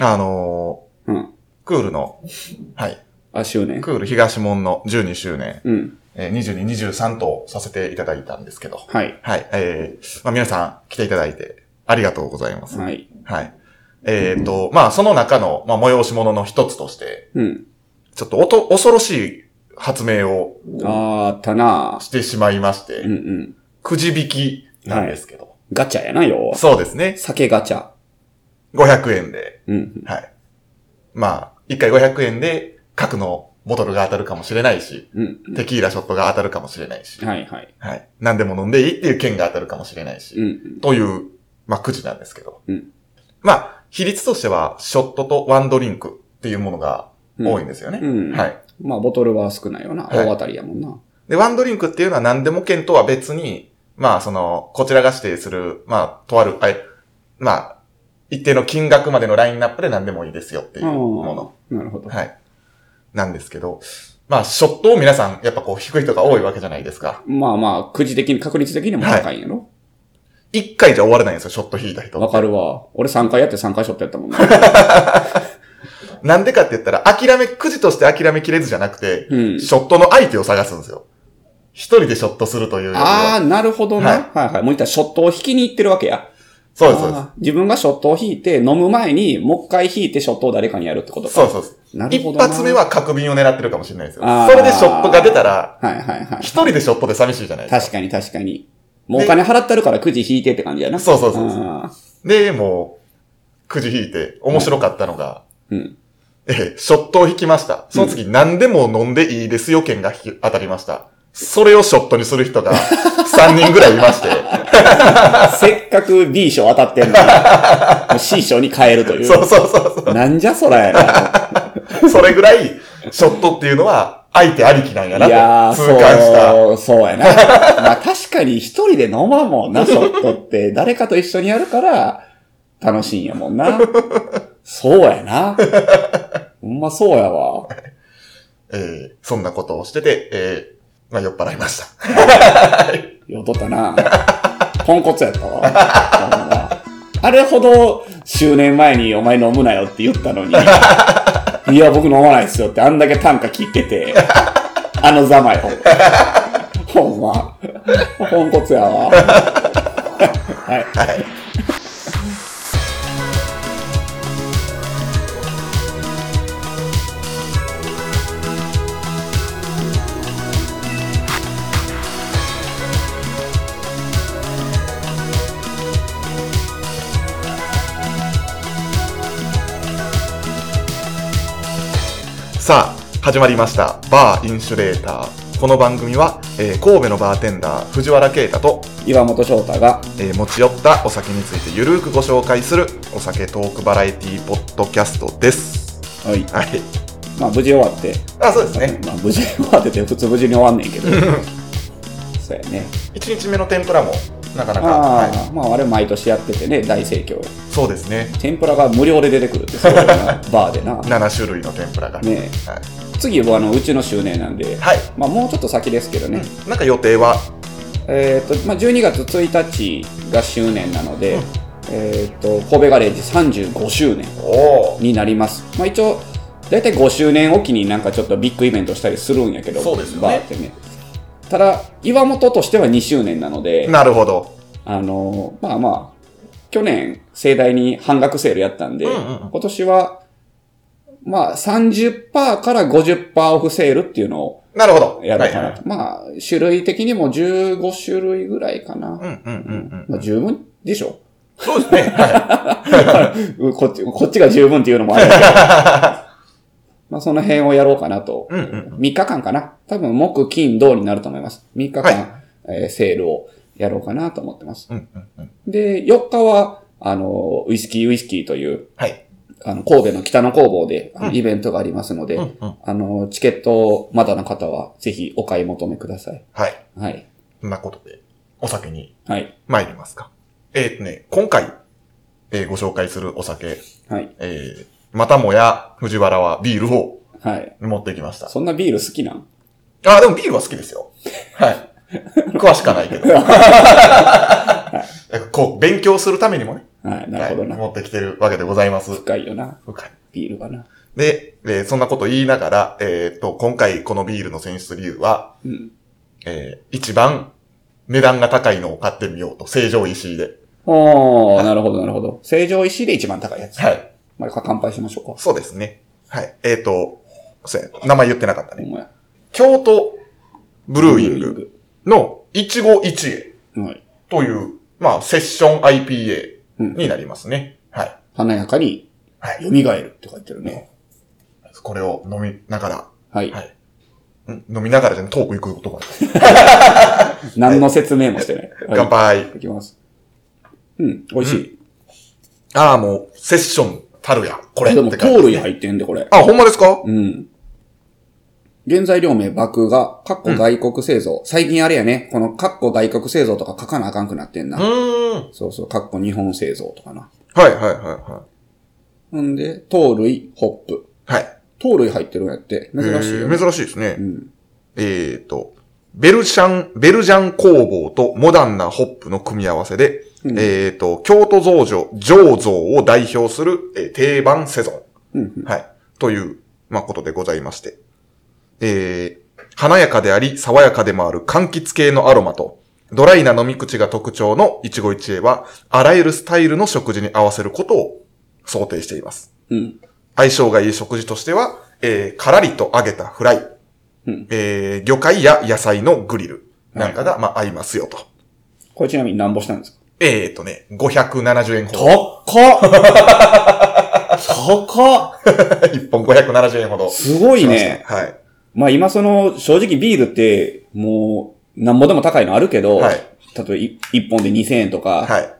[0.00, 1.16] あのうん。
[1.16, 1.26] ー
[1.64, 2.20] クールの、
[2.74, 3.80] はい、あ、周年。
[3.80, 5.98] クール東門の12周年、うん。
[6.14, 9.18] えー22、23とさせていただいたんですけど、はい。
[9.22, 12.78] はい、えー、まあ皆さん来ていただいてありがとうございます。
[12.78, 13.08] はい。
[13.24, 13.54] はい。
[14.04, 17.66] えっ、と、まあその中の、まあ催し物の一つとして、うん。
[18.14, 19.44] ちょっとおと恐ろしい
[19.76, 23.56] 発明をあーあったなしてしまいまして、うんうん。
[23.82, 26.52] くじ引きなんですけど、ガチャやな、よ。
[26.54, 27.16] そうですね。
[27.16, 27.90] 酒ガチャ。
[28.74, 30.02] 500円で、うん。
[30.04, 30.32] はい。
[31.14, 35.54] まあ、1回500円で、角のボトルが当たるかもしれないし、うん。
[35.54, 37.74] テキーラショットが当たるかもしれないし、はいはい。
[37.78, 38.08] はい。
[38.20, 40.80] 何でも飲んでいいっていう券が当たるかもしれないし、うん。
[40.80, 41.30] という、
[41.66, 42.62] まあ、くじなんですけど。
[42.66, 42.92] うん
[43.42, 48.00] まあ、比率としては、ショットとワンドリンクっていうものが多いんですよね。
[48.02, 48.58] うんはい。
[48.82, 50.04] まあ、ボトルは少ないよな。
[50.04, 50.98] はい大当たりやもんな。
[51.28, 56.84] で、ワンドリンクっていうのは何でも券とは別に、まあ、その、こちらが指定する、まあ、とある、あえ
[57.38, 57.76] まあ、
[58.30, 61.78] 一定の金額までのラインナップで何でもいいですよっていうもの。
[61.78, 62.08] なるほど。
[62.08, 62.36] はい。
[63.12, 63.80] なんですけど、
[64.28, 67.24] まあ、ショットを皆さん、やっぱこう、低い人が多いわけじゃないですか。
[67.26, 69.68] まあまあ、くじ的に、確率的にも高いんやろ
[70.52, 72.20] 一回じゃ終わらないんですよ、ショット引いた人。
[72.20, 72.86] わかるわ。
[72.94, 74.38] 俺3回やって3回ショットやったもんな。
[76.22, 79.60] なんでかって言ったら、諦め、くじとして諦めきれずじゃなくて、うん。
[79.60, 81.06] ショットの相手を探すんですよ。
[81.72, 83.34] 一人でショットするというあは。
[83.36, 84.10] あ、なるほどな。
[84.10, 86.28] はいはい、はいもう言ったらショットを引きに行ってるわけや。
[86.74, 87.24] そうです、そうです。
[87.38, 91.34] 自分がショットを引いて、飲む前に、もう一回引いてショットを誰かにやるってことか。
[91.34, 91.78] そうそうです。
[91.92, 92.48] 一なるほどな。
[92.48, 94.24] 発目は角瓶を狙ってるかもしれないですよ。
[94.48, 96.38] それでショットが出たら、はいはいはい。
[96.40, 97.80] 一人でショットで寂しいじゃないですか。
[97.80, 98.68] 確かに確かに。
[99.08, 100.98] もうお金払ってるからくじ引いてって感じやな。
[100.98, 101.90] そうそうそうそうあ
[102.24, 102.98] で、も
[103.66, 105.96] う、くじ引いて、面白かったのが、ーうん。
[106.46, 107.86] ええ、ショットを引きました。
[107.90, 110.12] その次、何でも飲んでいいですよ券が
[110.42, 111.06] 当たりました。
[111.32, 114.28] それをショットにする人が3人ぐらいいまして、
[115.58, 119.24] せっかく B 賞当たってんのに、もう C 賞に変えるという。
[119.24, 121.32] そうそうそうそなんじゃそらやな。
[122.02, 122.08] う。
[122.08, 126.50] それぐらい、ショットっていうのは、相手ありきなんやいやー、なと、痛感した。
[126.52, 127.24] そう、そうやな。
[127.24, 130.72] まあ確かに一人で飲まんもんな、ショットって。
[130.72, 132.20] 誰かと一緒にやるから、
[132.80, 133.78] 楽しいんやもんな。
[134.62, 135.56] そうやな。
[136.60, 137.66] ほんまそうやわ。
[138.72, 142.94] えーそんなことをしてて、えーまあ、酔っ払いました。
[143.26, 143.96] よとったな。
[144.90, 145.62] ポンコツやったわ。
[147.22, 150.50] あれほど、周年前にお前飲むなよって言ったのに、
[151.70, 154.12] いや、僕飲まないですよってあんだけ短歌切ってて、
[155.00, 155.60] あのざまよ。
[156.88, 157.52] ほんま。
[158.28, 159.10] ポンコツやわ。
[159.10, 159.14] は
[160.70, 160.84] い。
[160.98, 161.24] はい。
[182.70, 183.98] さあ、始まりました。
[184.12, 185.60] バーインシュレーター。
[185.60, 196.00] この番組は、えー神戸のバーテンダー、藤原啓太と、岩本翔太が、えー持ち寄ったお酒についてゆるーくご紹介するお酒トークバラエティポッドキャストです。
[196.24, 196.44] はい。
[196.44, 196.80] はい。
[197.40, 199.00] まあ無事終わって、あ、そうですね。
[199.04, 201.08] まあ無事終わってて普通無事に終わんねんけど。
[202.40, 202.86] そうやね。
[203.14, 204.12] 1日目の天ぷらも、
[204.56, 207.42] なかなか、ああ、はい、まああれ毎年やっててね、大盛況。
[207.70, 208.30] そうですね。
[208.40, 210.04] 天ぷらが無料で出てくるってそうな
[210.52, 210.96] バーでな。
[211.00, 212.20] 7種類の天ぷらが。
[212.20, 213.18] ねはい。
[213.18, 214.98] 次はあのうちの周年なんで、はい。
[215.16, 216.42] まあもうちょっと先ですけどね。
[216.68, 217.36] なんか予定は、
[218.08, 221.42] えっ、と、まあ12月1日が周年なので、うん
[221.92, 224.26] えっ、と、神戸ガレージ35周年
[225.00, 225.64] になります。
[225.78, 226.20] まあ一応、
[226.70, 230.70] だいたい5周年おきになんかちょっとビッグイベントしたりするんやけど、そうですよねバーってね。
[231.50, 234.56] ただ、岩本としては2周年なので、なるほど。
[234.84, 236.26] あのまあまあ、
[236.70, 240.22] 去年盛大に半額セールやったんで、うんうんうん今年は、
[241.24, 242.30] まあ30%
[242.62, 245.20] から50%オフセールっていうのをなるほど。
[245.24, 245.66] やろうかなと。
[245.66, 249.08] はいはいまあ、種類的にも15種類ぐらいかな。
[249.08, 250.06] うんうんうんうん。
[250.08, 251.18] まあ十分でしょ
[251.58, 252.02] そうですね。
[252.16, 255.36] はう こっち、こっちが十分っていうのもあるけど。
[257.10, 258.48] まあその辺をやろうかなと。
[258.50, 258.54] い。
[258.54, 258.98] うんうん。
[258.98, 259.74] 3日間かな。
[259.88, 261.66] 多分木、金、土になると思います。
[261.76, 262.16] 3日間、はい
[262.68, 264.88] えーセールをやろうかなと思ってます。
[264.90, 265.50] うんうんうん。
[265.66, 269.24] で、4日は、あの、ウイスキーウイスキーという、はい。
[269.64, 272.74] あの、神戸の北の工房で、あのうんイベントがありますので、うんうん。
[272.82, 276.44] あの、チケットをまだの方は、ぜひお買い求めください。
[276.52, 276.74] はい。
[276.96, 277.26] はい。
[277.60, 278.20] そんなことで、
[278.60, 279.58] お酒にはい。
[279.66, 280.30] 参りますか。
[280.74, 281.72] えーっとね、今回、
[282.52, 283.78] えーご紹介するお酒、
[284.08, 284.30] はい。
[284.38, 287.76] えー、またもや藤原はビールをはい。
[287.80, 288.48] 持ってきました。
[288.48, 289.46] そんなビール好きなん？
[290.06, 291.10] あー、でもビールは好きですよ。
[291.54, 291.90] はい。
[292.58, 293.24] 詳しかないけど。
[295.52, 297.76] こう、勉強するためにもね、はい、なるほどな。
[297.76, 299.12] はい持ってきてるわけでございます。
[299.12, 299.78] 深いよな。
[299.86, 300.84] 深いビールがな。
[301.16, 305.92] で、えーそんなこと言いながら、えっ、と、今回このビールの選出理由は、うん。
[306.44, 307.52] えー一番
[308.08, 310.50] 値段が高いのを買ってみようと、成城石井で。
[310.84, 312.40] おー、なるほど、なるほど。
[312.42, 313.78] 成城石井で一番高いやつ。
[313.78, 314.09] はい。
[314.40, 315.40] まあ、乾杯しましょうか。
[315.40, 316.02] そうですね。
[316.28, 316.56] はい。
[316.62, 317.22] えっ、と、
[317.66, 319.06] そうや名前言ってなかったね。
[319.52, 320.18] 京都
[320.88, 324.02] ブルーイングの一期一会はい。
[324.30, 327.78] という、まあ、セッション IPA になりますね。
[327.90, 328.18] はい。
[328.34, 329.10] 華やかに
[329.40, 329.64] はい。
[329.64, 330.90] 蘇るって書いてるね。
[331.82, 333.50] これを飲みながら、はい。
[333.50, 333.76] はい
[334.52, 334.64] ん？
[334.76, 336.00] 飲みながらじゃトーク行くことが
[337.56, 338.70] 何の説明もしてない。
[338.94, 339.42] 乾杯。
[339.56, 339.98] いきます。
[340.98, 341.78] うん、美味しい。
[342.74, 344.02] ああ、もう、セッション
[344.34, 344.60] たるや。
[344.74, 346.26] これでも、糖類入ってんで、これ。
[346.30, 347.02] あ、ほんまですか？
[347.04, 347.46] うん。
[348.88, 349.90] 原材料名、麦芽、
[350.24, 351.42] カッコ外国製造。
[351.44, 354.78] 最近あれやね、このカッコ外国製造とか書かなあかんくなってんな。
[354.78, 355.52] うーん。
[355.52, 357.28] そうそう、カッコ日本製造とかな。
[357.54, 358.42] はいはいはいは
[359.30, 361.06] ほんで、糖類、ホップ。
[361.28, 361.32] い。
[361.32, 361.46] はい。
[361.78, 364.16] 糖類入ってるんやって、珍しいよ、えー珍しいですね。
[364.18, 364.50] うん。
[364.96, 365.74] えっ、と、
[366.14, 374.90] ベルシャン、ベルジャン工房とモダンなホップの組み合わせで、うんえっ、と、京都造醸、醸造を代表する、えー定番セゾ
[375.34, 375.38] ン。
[375.38, 375.64] うんうん。
[375.64, 375.86] はい。
[376.18, 376.56] という、
[376.88, 377.98] まあ、ことでございまして。
[378.80, 382.78] えー、華やかであり、爽やかでもある柑橘系のアロマと、
[383.12, 388.22] ドライな飲み口が特徴の一期一会は、あらゆるスタイルの食事に合わせることを
[388.64, 389.52] 想定しています。
[389.68, 390.00] うん。
[390.36, 393.68] 相性がいい食事としては、えー、からりと揚げたフライ、
[394.26, 398.18] うんえー、魚介や野菜のグリルなんかが、まあ、合いますよと。
[398.94, 399.99] これちなみに何ぼしたんですか？
[400.20, 402.44] えーとね、570円ほど。
[402.46, 402.80] 高っ
[404.86, 405.40] 高っ
[405.92, 407.10] 1本570円ほど。
[407.10, 408.02] すごいね。
[408.04, 408.34] はい。
[408.74, 413.14] まあ今その、正直ビールって、もう、なんぼでも高いのあるけど、はい。
[413.14, 415.54] 例えばい1本で2000円とか、はい。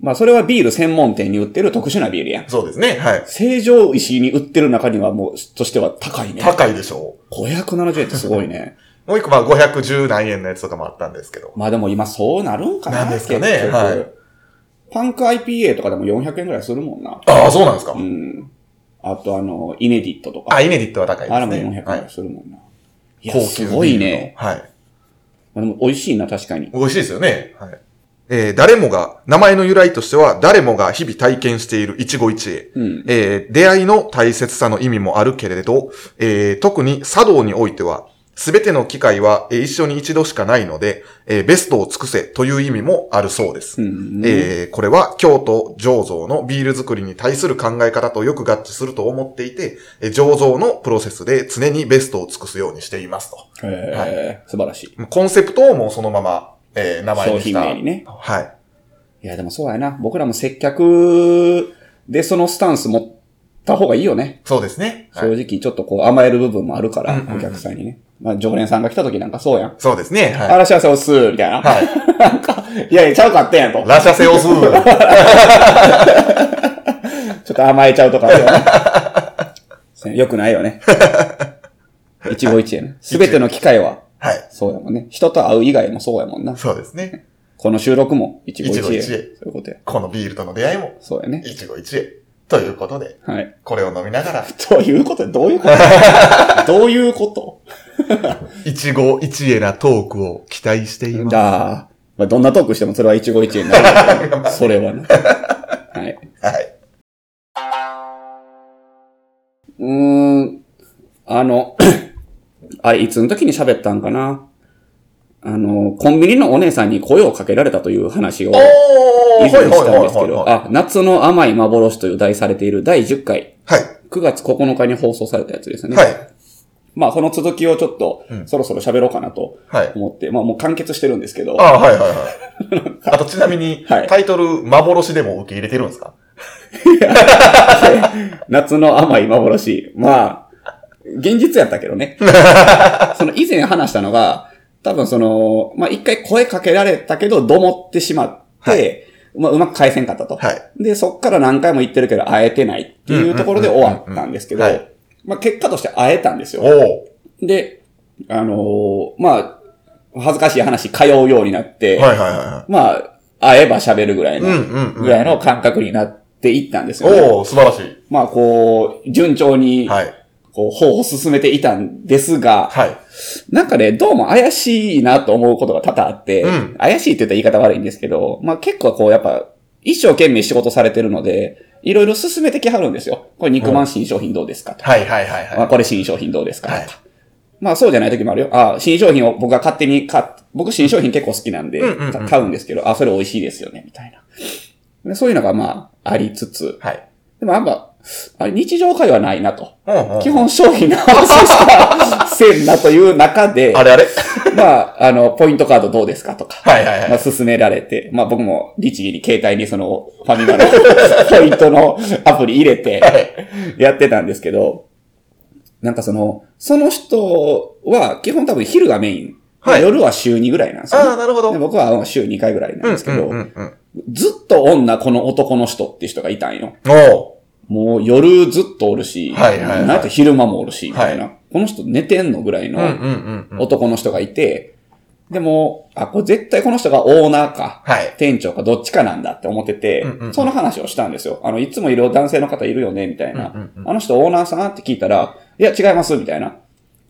[0.00, 2.48] まあそれはビール専門店に売ってる特殊なビールやん。
[2.48, 2.96] そうですね。
[2.98, 3.22] はい。
[3.26, 6.40] 成城石井に売ってる中にはもう、としては高いね。
[6.40, 8.76] 高いでしょ570円ってすごいね。
[9.06, 9.10] う。
[9.10, 11.52] もう一個、まあ、510何円のやつとかもあったんですけど。
[11.56, 14.16] まあでも今そうなるんかななんですかねはい
[14.92, 17.20] パンク IPA とかでも400円ぐらいするもんな。
[17.26, 17.92] ああ、そうなんですか。
[17.92, 18.50] うん。
[19.02, 20.54] あとあの、イネディットとか。
[20.54, 21.36] あ、イネディットは高いですね。
[21.36, 22.04] あれも400円らい。
[22.08, 22.56] するもんな。
[23.22, 24.34] いや、高級すごいね。
[24.36, 24.56] はい。
[25.54, 26.70] まあでも美味しいな、確かに。
[26.72, 27.54] 美味しいですよね。
[27.58, 27.80] はい。
[28.28, 32.70] えー誰もが、名前の由来としては、誰もが日々体験している一期一会。
[32.74, 33.04] うん。
[33.08, 38.06] えー出会いの大切さの意味もあるけれど、えー特に茶道においては、
[38.38, 43.80] すべての機会は、えー一生に一度しかないので、えーベストを尽くせという意味もあるそうです。
[43.80, 44.22] うん。
[44.24, 53.66] えーこれは京都醸造のビール作りに対する考え方とよく合致すると思っていて、えー醸造のプロセスで常にベストを尽くすようにしていますと。
[53.66, 54.96] へー素晴らしい。
[55.08, 57.62] コンセプトをもうそのまま、えー名前にした。
[57.62, 58.52] 商品名にねはい。
[59.22, 59.92] いや、でもそうやな。
[59.98, 61.74] 僕らも接客
[62.08, 63.15] でそのスタンス持っ
[63.66, 64.40] た方がいいよね。
[64.44, 65.10] そうですね。
[65.12, 67.98] はい正直ちょっとこう甘える部分もあるから、うんうんうんお客さんにね。
[68.20, 69.74] まあ常連さんが来た時なんかそうやん。
[69.78, 70.32] そうですね。
[70.32, 70.48] はい。
[70.48, 71.60] あらしゃせおっすみたいな。
[71.60, 71.86] はい。
[72.18, 73.84] なんか、いやいや、ちゃうかったんやと。
[73.86, 74.50] ラシャセオスー。
[77.44, 78.34] ちょっと甘えちゃうとかね
[80.16, 80.80] よくないよね。
[82.30, 82.96] 一期一会ね。
[83.00, 84.46] すべての機会は、はい。
[84.50, 85.06] そうやもんね。
[85.10, 86.56] 人と会う以外もそうやもんな。
[86.56, 87.26] そうですね。
[87.56, 88.82] この収録も一期一会。
[88.82, 89.76] 一期一会そういうことや。
[89.84, 91.42] このビールとの出会いも、そうやね。
[91.44, 92.12] 一期一会。
[92.48, 93.56] ということで、はい。
[93.64, 95.66] これを飲みながら、ということどういうこ
[96.66, 96.66] と？
[96.78, 97.60] どういうこと？
[98.64, 101.36] 一期一会なトークを期待しています。
[101.36, 104.50] あ、まあ、どんなトークしてもそれは一期一会になる。
[104.52, 105.02] それはね。
[105.08, 106.18] はい。
[106.40, 106.72] はい。
[109.78, 110.62] うーん、
[111.26, 111.76] あの、
[112.82, 114.45] あれ、いつの時に喋ったんかな？
[115.46, 118.52] あの、コンビニのお姉さんに声をかけられたという話を以
[119.42, 120.54] 前したんですけど、はいはいはいはい。
[120.64, 123.80] あ、夏の甘い幻という題されている第10回、はい。
[124.10, 125.96] 9月9日に放送されたやつですね。
[125.96, 126.06] はい。
[126.94, 129.92] まあ、その続きをちょっと、うんそろそろ喋ろうかなとはい。
[129.94, 132.92] 思って、まあ、もう完結してるんですけど、ああ、はいはいはい。
[133.14, 136.14] あとちなみに、はいタイトル、幻でも受け入れてるんですか？
[138.48, 139.92] 夏の甘い幻。
[139.96, 140.46] まあ、
[141.18, 142.16] 現実やったけどね。
[143.16, 144.50] その以前話したのが、
[144.86, 149.02] 多分その、まあ一回声かけられたけど、どもってしまって、はい
[149.36, 150.36] まあうまく返せんかったと。
[150.36, 150.72] はい。
[150.76, 154.64] で、そっから何回も言ってるけど、会えてないっていうところで終わったんですけど
[155.24, 156.62] まあ結果として会えたんですよ。
[157.42, 157.82] で、
[158.28, 159.60] あのーま
[160.14, 164.94] あ、恥ずかしい話通うようになって、はいはいはまあ、会えば喋るぐらいの。
[164.94, 167.20] ぐらいの感覚になっていったんですよね。
[167.22, 167.96] おー、素晴らしい。
[168.08, 170.25] まあ、こう、順調に、はい。
[170.56, 172.96] こう、方を進めていたんですが、はい。
[173.50, 179.48] なんかね、どうも怪しいなと思うことが多々あって、うん怪しいって言ったら言い方悪いんですけど、まあ結構こう、やっぱ、
[179.82, 183.26] 一生懸命仕事されてるので、いろいろ進めてきはるんですよ。
[183.38, 184.90] これ肉まん新商品どうですかとか。
[184.90, 186.80] はいはいはいまあ、はこれ新商品どうですかとか。
[186.80, 186.88] はい
[187.58, 188.48] まあそうじゃない時もあるよ。
[188.52, 191.80] あ新商品を僕が勝手に買っ、僕新商品結構好きなんで、
[192.28, 194.22] 買うんですけど、あ、それ美味しいですよね、みたいな。
[195.06, 197.08] でそういうのがまあ、ありつつい。、はい。
[197.40, 197.92] でもやっぱ、
[198.38, 199.74] あれ日常会話ないなと。
[199.86, 204.06] うんうん基本商品の話しかせんなという中で、 あれあれ？
[204.56, 210.64] まあ、あの、ポイントカードどうですかとか、はいはいはいまあ、進められて、まあ僕も律儀に携帯にその、ファミマの
[211.28, 213.00] ポイントのアプリ入れて、
[213.78, 214.86] やってたんですけど、
[215.82, 219.34] なんかその、その人は基本多分昼がメイン。
[219.60, 221.52] はい夜は週2ぐらいなんですよ、ああ、なるほど。
[221.52, 223.32] で僕は週2回ぐらいなんですけど、
[224.12, 226.74] ずっと女この男の人って人がいたんよ。
[226.84, 226.92] うん。
[226.92, 227.35] お
[227.68, 231.24] もう夜ずっとおるし、はいはいはいなんか昼間もおるし、みたいな。
[231.24, 233.58] はこの人寝てんのぐらいのうんうんうんうん。
[233.60, 234.76] 男の人がいて、
[235.30, 238.14] でも、あ、これ絶対この人がオーナーか、はい。
[238.16, 241.40] 店長かどっちかなんだって思ってて、うんうんうんその話をしたんですよ。
[241.42, 243.52] あの、いつもいる男性の方いるよね、みたいな。
[243.54, 246.56] うんうんあの人オーナーさんって聞いたら、いや、違います、みたいな。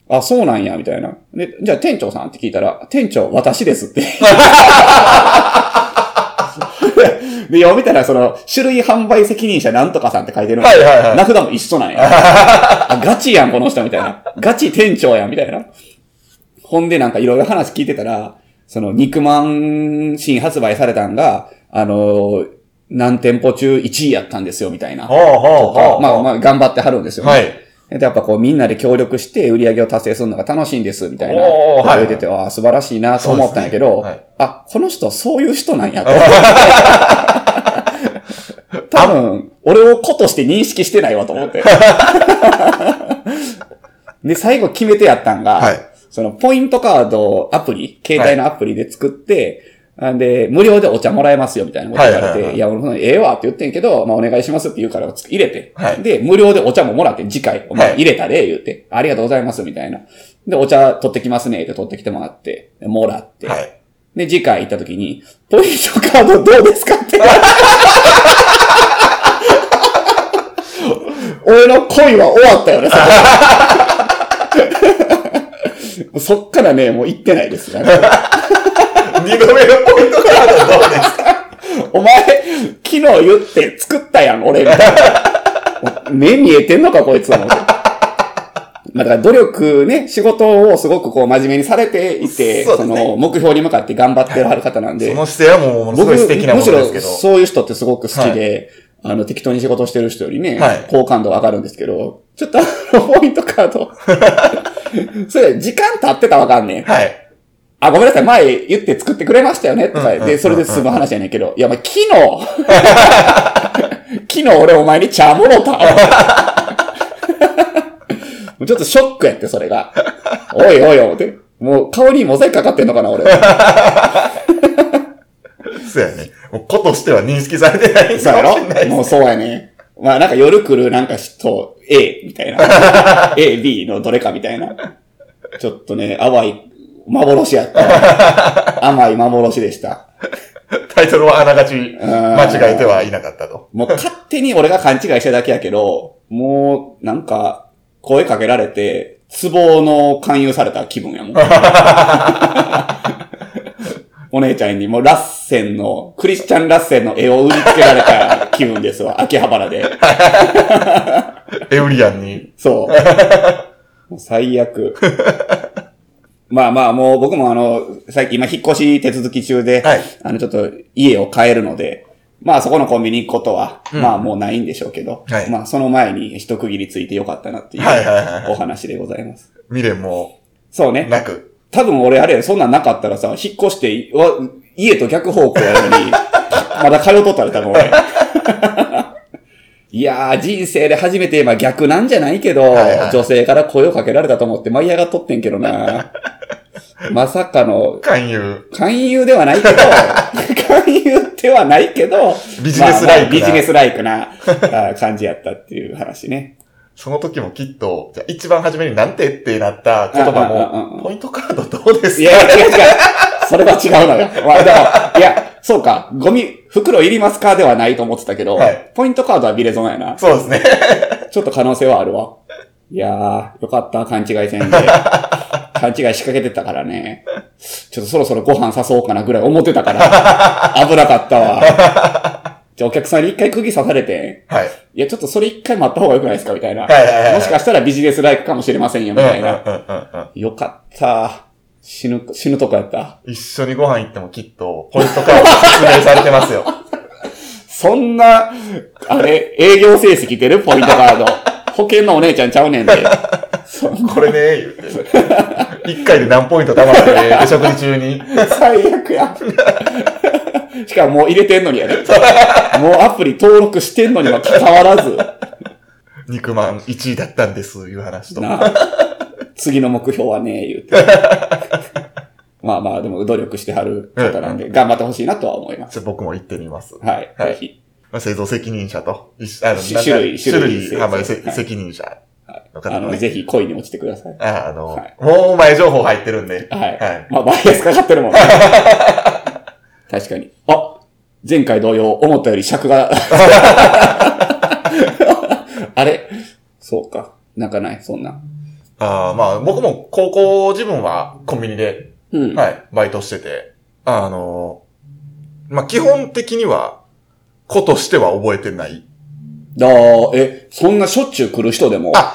[0.08, 1.16] あ、そうなんや、みたいな。
[1.34, 4.02] で、じゃあ店長さんって聞いたら、店長、私ですって。
[7.50, 11.98] で、読みたら、その、種類販売責任者なんとかさんって書いてるんですよはいはいはい名札も一緒なんや。
[12.90, 14.22] あ、ガチやん、この人、みたいな。
[14.40, 15.66] ガチ店長やん、みたいな。
[16.62, 18.34] ほんで、なんかいろいろ話聞いてたら、
[18.66, 22.46] その、肉まん新発売されたんが、あの
[22.88, 25.06] 何店舗中1位やったんですよ、みたいな。
[25.06, 25.36] ほうほう
[25.72, 26.00] ほう。
[26.00, 27.32] まあまあ、頑張ってはるんですよ、ね。
[27.32, 27.42] はい。
[27.90, 31.42] で、やっぱこう、みんなで協力して売り上げを達成するのが楽しいんです、みたいな。
[31.42, 36.10] はい言ってて、ああ、素晴らしいなと思ったんやけど、そうですねあ、この人そういう人なんやと。
[38.90, 41.62] 多分、俺を子として認識してないわと思って。
[44.24, 49.62] で、最後決めてやったんが、はいそのポイントカードアプリ、携帯のアプリで作って、
[50.02, 60.00] んで、無料でお茶もらえますよみたいなこと言われて、はいいはいはいや、俺ええわって言ってんけど、まあお願いしますって言うから入れて、はいで、無料でお茶ももらって、次回、お前はい入れたで、言って、ありがとうございますみたいな。
[60.46, 63.80] で、お茶取ってきますねって取ってきてもらって、でもらって、はい。
[64.16, 67.18] で、次回行った時に、ポイントカードどうですかって。
[71.48, 72.96] 俺の恋は終わったよね、そ
[76.12, 77.72] れそっからね、もう行ってないです。
[77.72, 77.92] なんか
[79.24, 81.24] 二度目のポイントカードどうですか？
[81.92, 82.14] お前、
[82.84, 84.86] 昨日言って作ったやん、俺、みたいな。
[86.10, 87.38] 目見えてんのか、こいつは。
[88.92, 96.84] まあ、だから努力ね、仕事をすごくこう真面目にされていて、そねの、目標に向かって頑張ってるはる方なんで、その姿勢はもう、すごい素敵なものですけど。
[96.84, 98.70] むしろそういう人ってすごく好きで、
[99.08, 103.90] あの、適当に仕事してる人よりね、はい好感度が上がるんですけど、ちょっとあの、 ポイントカード。
[105.28, 106.84] それ、時間経ってたらわかんねん。
[106.84, 107.28] はい。
[107.80, 112.06] あ、ごめんなさい、前言って作ってくれましたよね、とか、で、それで済む話やねんけど、いや、まあ、昨日、
[114.42, 115.78] 昨日俺お前に茶もろたわ。
[118.58, 119.92] もうちょっとショックやって、それが。
[120.54, 121.34] おいおいおい。
[121.60, 123.24] もう顔にモザイクかかってんのかな、俺。
[125.96, 126.30] そうやね。
[126.52, 128.86] もう子としては認識されてないそうやろ？
[128.88, 129.74] もうそうやね。
[130.00, 133.32] まあなんか夜来るなんか人、A みたいな。
[133.38, 134.76] A、B のどれかみたいな。
[135.58, 136.70] ちょっとね、淡い
[137.06, 138.84] 幻やった。
[138.86, 140.10] 甘い幻でした。
[140.94, 143.70] タイトルはあながちん間違えてはいなかったと。
[143.72, 147.70] もう勝手に俺が勘違いしただけやけど、もうなんか
[148.02, 151.36] 声かけられて、壺の勧誘された気分やもん。
[154.36, 159.18] お姉ちゃんにもうラッセンの、クリスチャン・ラッセンの絵を売りつけられた気分ですわ。
[159.22, 159.82] 秋葉原で。
[161.74, 162.52] エウリアンに。
[162.54, 162.88] そう。
[164.12, 164.94] もう最悪。
[166.50, 172.04] まあまあ、もう僕もあの、最近今引っ越し手続き中で、はいあのちょっと家を変えるので、
[172.42, 177.84] まあそこのコンビニ行くことは、うんまあもうないんでしょうけど、はいまあその前に一区切りついてよかったなっていう
[178.50, 179.50] お話でございます。
[179.70, 180.40] 未練も
[180.70, 181.06] そうね。
[181.06, 181.45] なく。
[181.70, 184.38] 多分俺あれ、そんなんなかったらさ、引っ越して、わ
[184.76, 186.10] 家と逆方向やのに、
[186.82, 187.90] まだ通っとったら多分俺。
[189.90, 196.12] いやー、人生で初めて、まあ逆なんじゃないけど、はいはい女性から声をかけられたと思って舞い上がっとってんけどな。
[197.12, 198.68] まさかの、勧誘。
[198.72, 204.28] 勧誘ではないけど、勧誘ではないけど、ビジネスライクなまあまあビジネスライクな
[204.90, 206.55] あ感じやったっていう話ね。
[206.96, 212.22] その時もきっと、じゃあ一番初めになんてってなった言葉も、ポイントカードどうですか？
[212.22, 212.72] いや、違う違う。
[213.48, 214.28] それは違うのよ。
[214.46, 214.76] まあ、でも、
[215.18, 216.10] いや、そうか。
[216.18, 220.18] ゴミ、袋いりますかではないと思ってたけど、はいポイントカードはビレゾンやな。
[220.18, 220.62] そうですね。
[221.30, 222.36] ちょっと可能性はあるわ。
[222.90, 224.76] いやー、よかった、勘違いせんで。
[225.74, 227.24] 勘違い仕掛けてたからね。
[227.90, 230.74] ちょっとそろそろご飯誘おうかなぐらい思ってたから。
[230.88, 232.35] 危なかったわ。
[232.76, 234.68] じゃあお客さんに一回釘刺されて、はい。
[234.94, 236.82] いや、ちょっとそれ一回待った方が良くないですかみたいな。
[236.82, 239.62] はいはいはいはいもしかしたらビジネスライクかもしれませんよ、みたいな。
[239.64, 241.46] うんうんうんうんよかった。
[241.80, 243.20] 死ぬ、死ぬとこやった。
[243.24, 246.64] 一緒にご飯行ってもきっと、ポイントカード説明されてますよ。
[247.66, 248.52] そんな、
[249.08, 250.60] あれ、営業成績出る？
[250.60, 251.24] ポイントカード。
[251.72, 252.92] 保険のお姉ちゃんちゃうねんで。
[253.66, 254.72] そこれね、言っ
[255.84, 255.92] て。
[255.92, 258.20] 一回で何ポイント貯まってね、で食事中に。
[258.58, 259.36] 最悪や。
[260.86, 261.96] しかももう入れてんのにやね。
[262.80, 265.16] もうアプリ登録してんのには関わらず。
[266.28, 268.40] 肉まん1位だったんです、いう話と。
[268.40, 268.74] な
[269.54, 270.94] 次の目標はね、言うて。
[272.62, 276.00] まあまあ、でも努力してはる方なんで、頑張ってほしいなとは思います。
[276.00, 276.96] 僕も行ってみます。
[277.00, 277.32] はい。
[277.38, 277.82] はいぜひ。
[278.10, 282.18] まあ製造責任者と、あの種類種類販売せはい責任者
[282.74, 283.16] の方あの。
[283.16, 284.36] ぜひ恋に落ちてください。
[284.40, 286.66] ああの、はいもう前情報入ってるんで。
[286.70, 286.98] はい。
[286.98, 287.26] はい。
[287.30, 288.38] まあ、バイアスかかってるもんね。
[290.10, 290.50] 確かに。
[290.66, 291.00] あ
[291.48, 293.10] 前回同様、思ったより尺が。
[295.94, 296.28] あれ？
[296.80, 297.32] そうか。
[297.56, 298.40] なんかない、そんな。
[298.98, 302.54] ああ、まあ僕も高校自分はコンビニで、うん。
[302.54, 303.72] はい、バイトしてて、
[304.04, 304.82] あの、
[305.68, 307.00] まあ基本的には、
[307.66, 309.04] 子としては覚えてない。
[309.80, 309.88] ああ、
[310.34, 312.12] え、そんなしょっちゅう来る人でも？
[312.14, 312.34] あ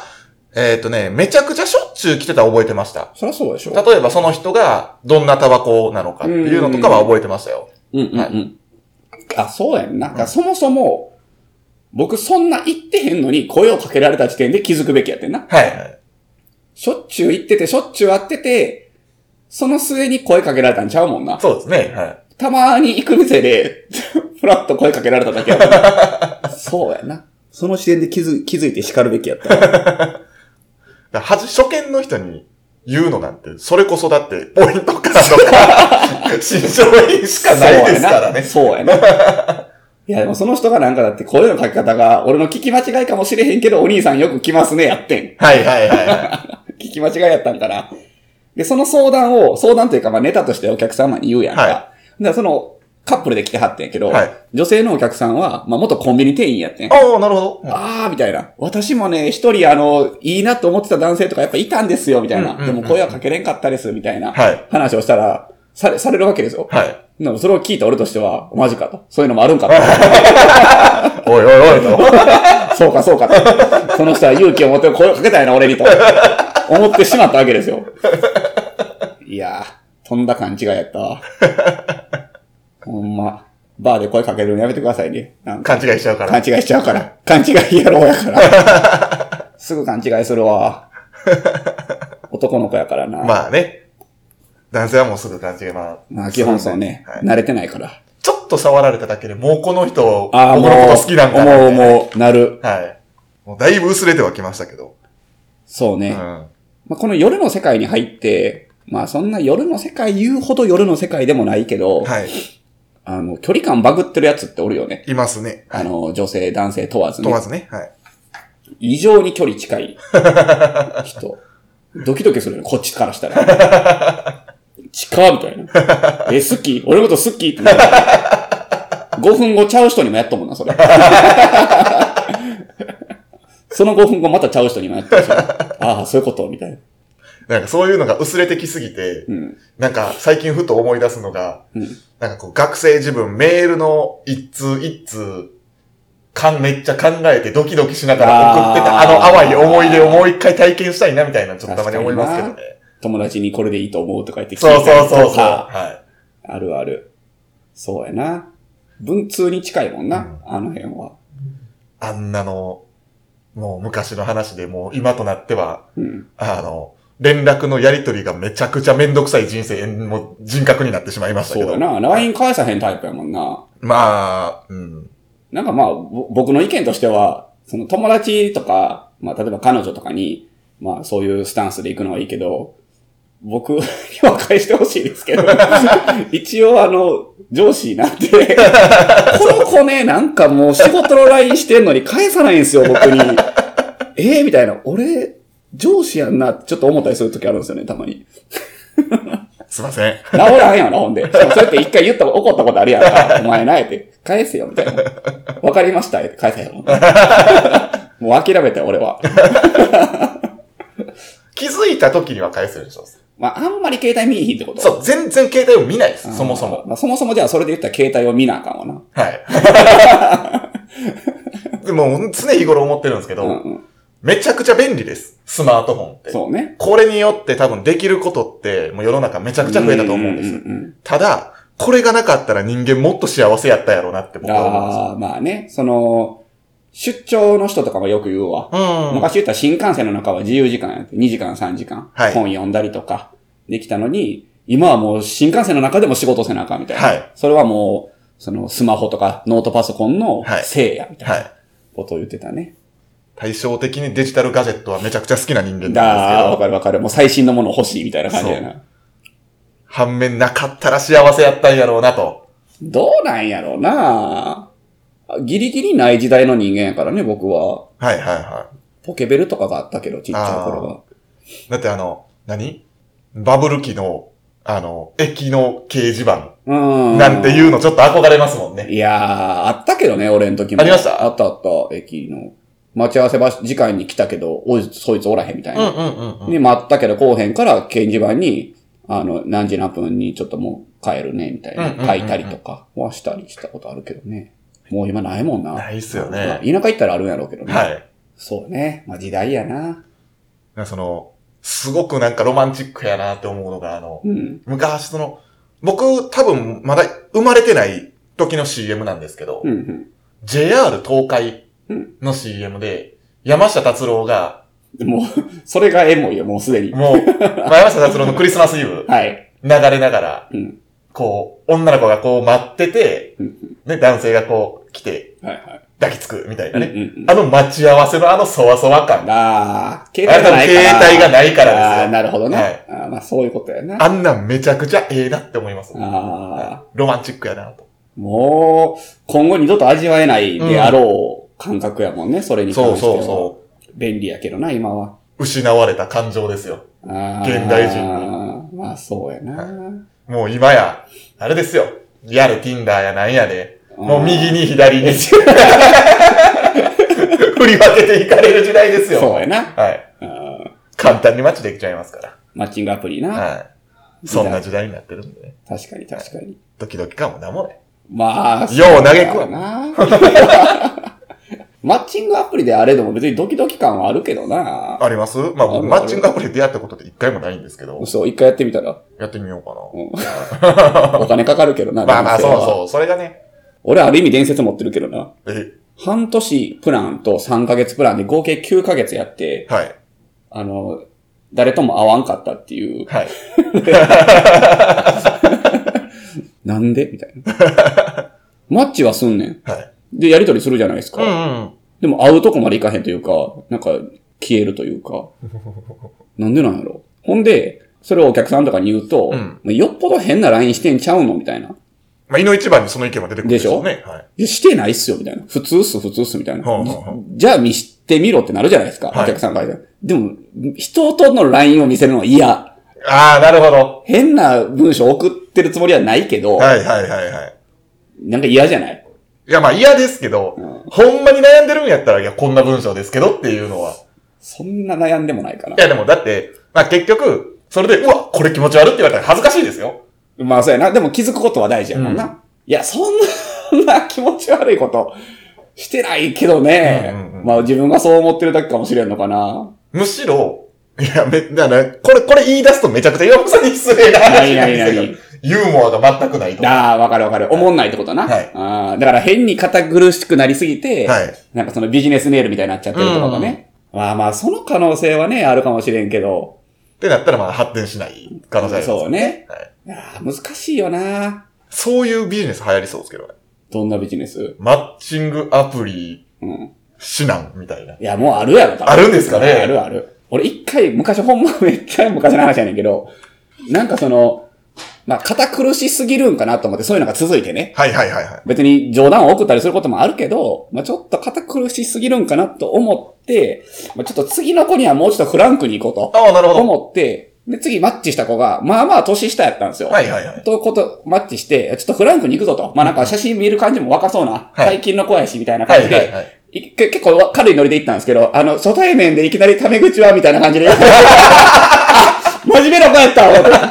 [0.56, 3.10] えっ、とね、めちゃくちゃしょっちゅう来てたら覚えてました。
[3.15, 3.74] そりゃそうでしょ。
[3.74, 7.70] 例えばその人がどんなタバコなのかっていうのとかは覚えてましたよ。
[7.93, 8.20] うんうんうん。
[9.36, 10.10] はあ、そうやんな。
[10.10, 11.17] だからそもそも、
[11.93, 15.46] 僕そんな言ってへんのに声をかけられた時点で気づくべきやってんな。
[15.48, 16.00] はいはい。
[16.74, 18.91] しょっちゅう言ってて、しょっちゅう会ってて、
[19.50, 21.39] その末に声かけられたんちゃうもんな。
[21.39, 21.93] そうですね。
[21.96, 22.17] はい。
[22.38, 23.88] たまに行く店で、
[24.39, 27.25] ふらっと声かけられただけやもん そうやな。
[27.51, 30.22] その時点で気づ気づいて叱るべきやった。
[31.12, 32.48] だはじ、初見の人に
[32.86, 38.41] 言うのなんて、それこそだって、ポイントカードか、 新商品しかないですからね。
[38.41, 38.94] そうやな。
[38.94, 39.68] そうやな。
[40.08, 45.36] いや、でもその人がなんかだって声のかけ方が、俺の聞き間違いかもしれへんけど、お兄さんよく来ますね、やってん。
[45.38, 47.89] はいはいはいは 聞き間違いやったんかな。
[48.55, 51.62] で、その相談を、相談というか、まあネタとしてお客様に言うやんか。
[51.62, 56.90] はだからその、カップルで来てはってんやけど、はい女性のお客さんは、まあ元コンビニ店員やってんい。。
[56.92, 57.61] ああ、なるほど。
[57.66, 58.50] あー、みたいな。
[58.57, 62.51] 私もね、一人あの、いいなと思ってた男性とかやっぱいたんですよ、みたいな。
[62.51, 64.66] うんうんうんでも声はかけれんかったです、みたいなはい。
[64.70, 66.68] 話をしたら、され、されるわけですよ。
[66.70, 67.24] はい。
[67.24, 69.05] でもそれを聞いた俺としては、マジかと。
[69.09, 69.74] そういうのもあるんかと。
[71.31, 71.98] おいおいおいと。
[72.75, 73.96] そうかそうかと。
[73.96, 75.85] その人は勇気を持って声をかけたやな、俺にと。
[76.70, 77.79] 思ってしまったわけですよ。
[79.25, 81.22] いやー、とんだ勘違いやったわ。
[82.85, 83.46] ほんま、
[83.79, 85.35] バーで声かけるのやめてくださいね。
[85.44, 86.41] なんか勘違いしちゃうから。
[86.41, 87.15] 勘違いしちゃうから。
[87.25, 89.51] 勘違いやろうやから。
[89.57, 90.89] すぐ勘違いするわ。
[92.31, 93.20] 男の子やからな。
[93.20, 93.81] まあ、まあね。
[94.72, 95.74] 男性はもうすぐ勘違い。
[95.74, 98.01] まあ、基本そうね、はい慣れてないから。
[98.22, 102.59] ちょっと触られただけでもうこの人、ああ、もう、僕のこと好きなんだな思うみたいな思う、なる。
[102.61, 103.00] はい。
[103.46, 104.96] もうだいぶ薄れてはきましたけど。
[105.65, 106.11] そうね。
[106.11, 106.15] うん。
[106.15, 106.48] ま
[106.91, 112.29] あ、この夜の世界に入って、まあそんな夜の世界言うほど夜の世界でもないけど、はい。
[113.03, 115.03] あの、距離感バグってるやつっておるよね。
[115.07, 115.66] いますね。
[115.70, 117.24] あの、女性、男性問わずね。
[117.25, 117.68] 問わずね。
[117.72, 117.92] はい。
[118.79, 119.98] 異常に距離近い
[121.05, 121.37] 人。
[122.05, 124.46] ドキドキするよね、こっちからしたら。
[124.94, 125.66] 近みたいな。
[126.31, 127.77] え、好き俺のこと好きってなる。
[129.20, 130.74] 5分後ちゃう人にもやっともんな、それ。
[133.72, 135.31] その5分後またちゃう人にもやってるし。
[135.31, 136.48] ああ、そういうこと？
[136.50, 136.77] みたいな。
[137.51, 139.57] なんかそういうのが薄れてきすぎて、うん。
[139.77, 141.87] なんか最近ふと思い出すのが、うん。
[142.18, 145.51] なんかこう学生自分メールの一通一通、
[146.33, 152.55] かん、めっちゃ考えてドキドキしながら送ってたあの淡い思い出をもう一回体験したいなみたいなちょっとたまに思いますけどね。
[153.01, 155.35] 友達にこれでいいと思うとか言って聞いそうたりとそうそうそう。
[155.35, 156.03] かは
[156.44, 157.11] あるある。
[157.74, 158.48] そうやな。
[159.01, 161.07] 文通に近いもんな、うんあの辺は。
[161.07, 161.11] い。
[162.00, 162.85] あんなの、
[163.55, 166.27] もう昔の話でもう今となっては、うん。
[166.37, 171.68] あの、連絡のやりとりがめちゃくちゃめんどくさい人生、もう人格になってしまいましたけど。
[171.68, 172.00] そうやな。
[172.00, 173.64] LINE 返さへんタイプやもんな。
[173.79, 175.10] まあ、うん。
[175.51, 182.74] なんかまあ、ぼ僕の意見としては、その友達とか、まあ例えば彼女とかに、まあそういうスタンスで行くのはいいけど、
[183.44, 183.81] 僕に
[184.24, 185.44] は返してほしいですけど、
[186.31, 188.55] 一応あの、上司になって、
[189.40, 193.20] この子ね、なんかもう仕事の LINE してんのに返さないんですよ、僕に。
[194.16, 194.77] ええみたいな。
[194.86, 195.41] 俺、
[195.74, 198.25] 上司やんなってちょっと思ったりするときあるんですよね、たまに。
[199.68, 200.14] すいません。
[200.31, 201.24] 治らんよな、ほんで。
[201.24, 203.40] しかもそうやって一回言った、怒ったことあるやんか。
[203.42, 204.12] お前な、って。
[204.24, 205.03] 返せよ、みたいな。
[205.62, 206.72] わかりました、って返せよ。
[208.20, 209.20] もう諦めて、俺は。
[211.55, 213.22] 気づいた時には返すようにします。
[213.40, 214.81] まあ、あんまり携帯見えひんってこと？
[214.81, 216.84] そう、全然携帯を見ないです、そもそも。
[216.86, 219.01] まあ、そもそもじゃあそれで言ったら携帯を見なあかんわな。
[219.14, 219.40] はい。
[221.86, 223.84] でも、常日頃思ってるんですけど、うんうん。
[224.22, 225.30] めちゃくちゃ便利です。
[225.46, 226.32] スマートフォンって。
[226.32, 226.75] そうね。
[226.77, 230.50] これによって多分できることって、もう世の中めちゃくちゃ増えたと思うんです。
[230.50, 235.04] んんただ、これがなかったら人間もっと幸せやったやろうなってうん僕は思うんですよ。
[235.04, 236.44] ああ、まあね、その、
[236.94, 238.70] 出張の人とかもよく言うわ。
[238.72, 239.16] うん。
[239.16, 243.32] 昔言ったら新幹線の中は自由時間やって、2時間3時間、はい本読んだりとか
[243.68, 247.04] できたのに、今はもう新幹線の中でも仕事せなあかんみたいな。
[247.04, 251.36] はいそれはもう、そのスマホとかノートパソコンのはいせいや、みたいは。
[251.36, 251.51] ない
[251.96, 252.75] ことを言ってたね。
[253.35, 257.00] 対照的にデジタルガジェットはめちゃくちゃ好きな人間だなんですけど、わかるわかる。
[257.00, 258.83] もう最新のもの欲しいみたいな感じやな。
[259.85, 262.50] 反面なかったら幸せやったんやろうなと。
[262.81, 264.70] どうなんやろうな
[265.46, 267.81] ギリギリない時代の人間やからね、僕は。
[267.81, 268.70] はいはいは
[269.03, 271.01] ポケベルとかがあったけど、ちっちゃい頃は。
[271.46, 271.70] い。
[271.70, 272.85] だってあの、何？
[273.33, 274.29] バブル期の、
[274.63, 276.75] あの、駅の掲示板う
[277.15, 277.17] ん。
[277.17, 278.87] なんていうのちょっと憧れますもんね。
[278.91, 280.81] いやー、あったけどね、俺の時も。
[280.81, 281.24] ありました？
[281.24, 282.53] あったあった、駅の。
[282.94, 285.90] 待ち合わせ場所時間に来たけど、おい、そいつおらへんみたいな。
[285.90, 286.51] うんうんうん。
[286.51, 288.75] で、待ったけど来おへんから、掲示板に、
[289.08, 292.14] あの、何時何分にちょっともう帰るね、みたいうんうんうんうんな。
[292.14, 294.54] 書いたりとかはしたりしたことあるけどね。
[294.90, 295.74] もう今ないもんな。
[295.74, 297.74] ないっすよねまあ田舎行ったらあるんやろうけどね。
[297.74, 298.06] はい。
[298.36, 299.06] そうね。
[299.08, 300.04] まあ時代やな。
[300.75, 304.62] なその、すごくなんかロマンチックやなって思うのが、あの、うん。
[304.66, 305.40] 昔その、
[305.82, 310.08] 僕多分まだ生まれてない時の CM なんですけど、うんうん。
[310.44, 311.62] JR 東海うん
[312.22, 314.64] の CM で、山下達郎が、
[314.98, 315.22] でもう、
[315.66, 316.92] それがエモいよ、もうすでに。
[316.92, 319.51] もう、まあ山下達郎のクリスマスイブ はい。
[319.64, 320.77] 流れながら、うん。
[321.14, 325.82] こう、女の子がこう待ってて、うんね、男性がこう来てはいはい。
[326.00, 326.88] 抱きつくみたいなね。
[326.88, 329.25] うんうんうんあの待ち合わせのあのそわそわ感。
[329.30, 331.00] ああ、携帯がないから。
[331.00, 332.58] 携帯がないからですよああ、なるほどね。
[332.58, 333.96] はいあーまあそういうことやな。
[333.96, 335.94] ああんなんめちゃくちゃええなって思います。
[335.96, 337.88] あロマンチックやなと。
[338.18, 343.13] ー、もう、今後二度と味わえないであろう感覚やもんね、それに関そうしては。
[343.17, 343.61] そうそ
[343.95, 345.17] 便利やけどな、今は。
[345.37, 345.43] う。
[345.43, 346.85] 失われた感情ですよ。
[347.03, 349.67] 現代人まあそうやな。
[350.27, 351.05] もう今や、
[351.37, 351.83] あれですよ。
[352.24, 353.81] やる Tinder やなんやで。
[353.95, 355.11] もううん右に左に。
[357.61, 359.19] 振り分けていかれる時代ですよ。
[359.19, 359.61] そうやな。
[359.75, 360.03] はい。
[360.97, 363.29] 簡単にマッチできちゃいますかマッチングアプリな。
[363.29, 363.35] ら。
[363.35, 364.27] はい。
[364.27, 365.53] そんな時代になってるんでね。
[365.67, 366.57] 確かに確かに。
[366.79, 367.79] ドキドキ感もなんもね。
[368.09, 369.85] まあ、よう嘆くわな。
[371.83, 375.03] マッチングアプリであれでも別にドキドキ感はあるけどな。
[375.03, 375.37] あります？
[375.55, 379.01] まあ僕、マッチングアプリで出会ったことって一回もないんですけど、そう、一回やってみたら？
[379.20, 380.11] やってみようかうん
[381.24, 382.05] お金かかるけどな。
[382.05, 382.13] な。
[382.13, 382.87] まあまあ、そうそう。
[382.87, 383.41] それがね、
[383.83, 385.31] 俺ある意味伝説持ってるけどな。
[385.48, 389.96] え、半年プランと3ヶ月プランで合計9ヶ月やって、はい。
[390.51, 391.01] あの、
[391.53, 393.07] 誰とも会わんかったっていう。
[393.07, 393.27] はい。
[396.65, 397.09] なんで？
[397.11, 397.53] みたいな。
[398.70, 399.61] マッチはすんねん。
[399.63, 399.91] はい。
[400.13, 401.24] で、やりとりするじゃないですか。
[401.24, 401.69] うんうん。
[402.01, 403.31] でも会うとこまで行かへんというか、
[403.69, 403.91] なんか
[404.41, 405.29] 消えるというか。
[406.37, 411.35] なんでなんやろほんで、それをお客さんとかに言うと、うんまあよっぽど変な LINE してんちゃうの？
[411.35, 411.75] みたいな。
[412.27, 414.01] まあ、胃の一番にその意見も出てくるんですよね。
[414.05, 414.47] はい。
[414.47, 415.43] してないっすよ、みたいな。
[415.47, 416.63] 普通っす、普通っす、みたいな。
[416.63, 419.77] ほうほうほうじゃあ見してみろってなるじゃないですか、はいお客さんから。
[420.01, 420.31] でも、
[420.75, 422.50] 人との LINE を見せるのは嫌。
[422.50, 424.03] ああ、なるほど。
[424.05, 427.55] 変な文章送ってるつもりはないけど、はいはいはいはい。
[428.24, 429.05] なんか嫌じゃない？
[429.48, 433.96] いや、まあ嫌ですけど、うんほんまに悩んでるんやったら、いや、こんな文章ですけどっていうのは。
[434.40, 435.75] そんな悩んでもないかな。
[435.75, 440.01] いや、でもだって、まあ結局、それで、うわ、これ気持ち悪って言われたら恥ずかしいですよ。
[440.38, 440.92] まあそうやな。
[440.92, 442.25] でも気づくことは大事やもんな。
[442.25, 442.30] う
[442.66, 445.14] いや、そんな気持ち悪いこと
[445.75, 447.12] してないけどね。
[447.14, 449.72] うんうんうんまあ自分がそう思ってるだけかもしれんのかな。
[449.94, 450.68] むしろ、
[451.00, 456.64] いや、め、だから、これ、これ言い出すとめちゃくちゃ岩本さんに失礼な話なんです何けど、ユーモアが全くないと。
[456.64, 457.51] はああ、わかるわかる。
[457.51, 458.27] 思んないってことな。
[458.27, 461.08] はいあーだから変に堅苦しくなりすぎて、い。
[461.54, 463.72] なんかそのビジネスメールみたいになっちゃってるとね。
[463.92, 466.62] まあまあ、その可能性はね、あるかもしれんけど。
[466.96, 469.48] ってなったら、まあ発展しない可能性ありますそうね。
[469.50, 469.72] はい。
[469.88, 471.46] いやー難しいよな。
[471.70, 473.34] そういうビジネス流行りそうですけどね。
[473.72, 474.56] どんなビジネス？
[474.60, 476.50] マッチングアプリうん。
[476.50, 477.94] 指南みたいな。
[477.96, 480.18] いや、もうあるやろ、多分あるんですかねあるある。
[480.30, 483.10] 俺一回、昔ほんまめっちゃ昔の話やねんけど、
[483.70, 484.50] なんかその、
[485.05, 487.74] まあ、堅苦しすぎるんかなと思って、そういうのが続いてね。
[487.75, 488.42] はいはいはいはい。
[488.46, 493.64] 別に冗談を送ったりすることもあるけど、まあ、ちょっと堅苦しすぎるんかなと思って、
[493.96, 496.59] まあ、ちょっと次の子にはもうちょっとフランクに行こうとああ、なるほど。
[496.61, 499.90] 思って、で、次マッチした子が、まあまあ年下やったんですよ。
[499.90, 500.44] はいはいはい。
[500.44, 502.72] とことマッチして、ちょっとフランクに行くぞと。
[502.75, 506.42] まあなんか写真見る感じも若そうな、はい最近の子やし、みたいな感じで、はいはいはい。
[506.77, 510.70] 結構軽いノリで行ったんですけど、あの、初対面でいきなりタメ口はみたいな感じで。
[510.70, 513.71] あ真面目な子やった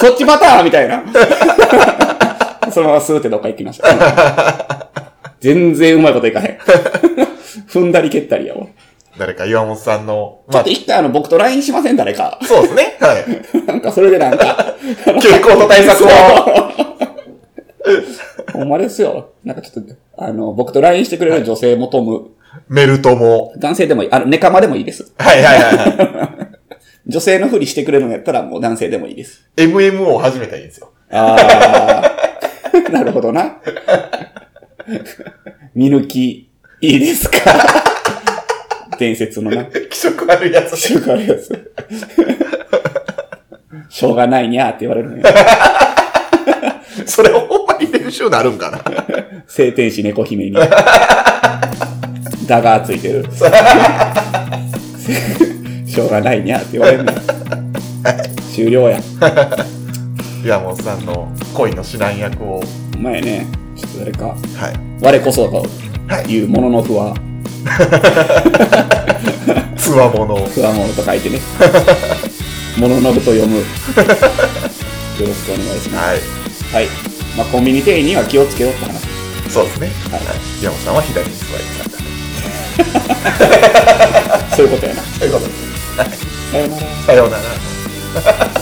[0.00, 1.04] そっちパターンみたいな。
[2.72, 4.88] そのままスーってどっか行きました。
[5.40, 6.58] 全然うまいこといかへん。
[7.68, 8.66] 踏んだり蹴ったりやわ。
[9.18, 12.38] 誰か岩本さんの、まあちょっと、一回あの、僕と LINE しません誰か。
[12.42, 12.96] そうですね。
[13.00, 13.26] はい。
[13.66, 14.74] なんかそれでなんか。
[15.04, 16.08] 傾向と対策を。
[18.54, 19.32] ほんまですよ。
[19.44, 22.28] なんかちょっと、あの、僕と LINE してくれる女性求む。
[22.68, 23.52] メルトも。
[23.58, 24.08] 男性でもいい。
[24.10, 25.12] あの、ネカマでもいいです。
[25.18, 26.49] はいはいはいはい。
[27.06, 29.48] 女性のふりしてくれるのやったらもう男性でもいいです。
[29.56, 30.92] MMO を始めたらいいんですよ。
[31.10, 31.36] あ
[32.04, 32.90] あ。
[32.92, 33.56] なるほどな。
[35.74, 37.38] 見抜き、いいですか？
[38.98, 39.64] 伝説のな。
[39.64, 40.76] 気色悪いやつ。
[40.76, 41.72] しょうがないやつ。
[43.88, 45.22] しょうがないにゃーって言われるのよ。
[47.06, 48.80] それほんまに練習なるんかな？
[49.46, 50.52] 聖天使猫姫に。
[52.46, 53.24] ダガーついてる。
[55.90, 57.18] しょうがないにゃーって言われるのよ。
[58.54, 59.00] 終了や。
[60.44, 62.62] 岩本さんの恋の指南役を。
[62.96, 63.44] 前ね、
[63.76, 64.36] ちょっと誰か、はい。
[65.02, 65.66] 我こそと
[66.06, 66.26] はい。
[66.30, 67.12] いうもののふは、
[69.76, 70.36] つわもの。
[70.46, 71.40] ふわものと書いてね。
[72.76, 73.56] もののふと読む。
[73.56, 73.72] よろ
[74.06, 74.12] し
[75.42, 76.06] くお願いします。
[76.72, 76.84] はい。
[76.84, 76.88] はい。
[77.36, 79.00] まあ、コンビニ店員には気をつけろって話。
[79.48, 79.90] そうですね。
[80.12, 80.36] はいはい。
[80.62, 81.90] 岩本さんは左に座りまし
[84.50, 84.56] た。
[84.56, 85.02] そういうことやな。
[85.02, 85.69] そういうことです。
[87.06, 88.59] さようなら。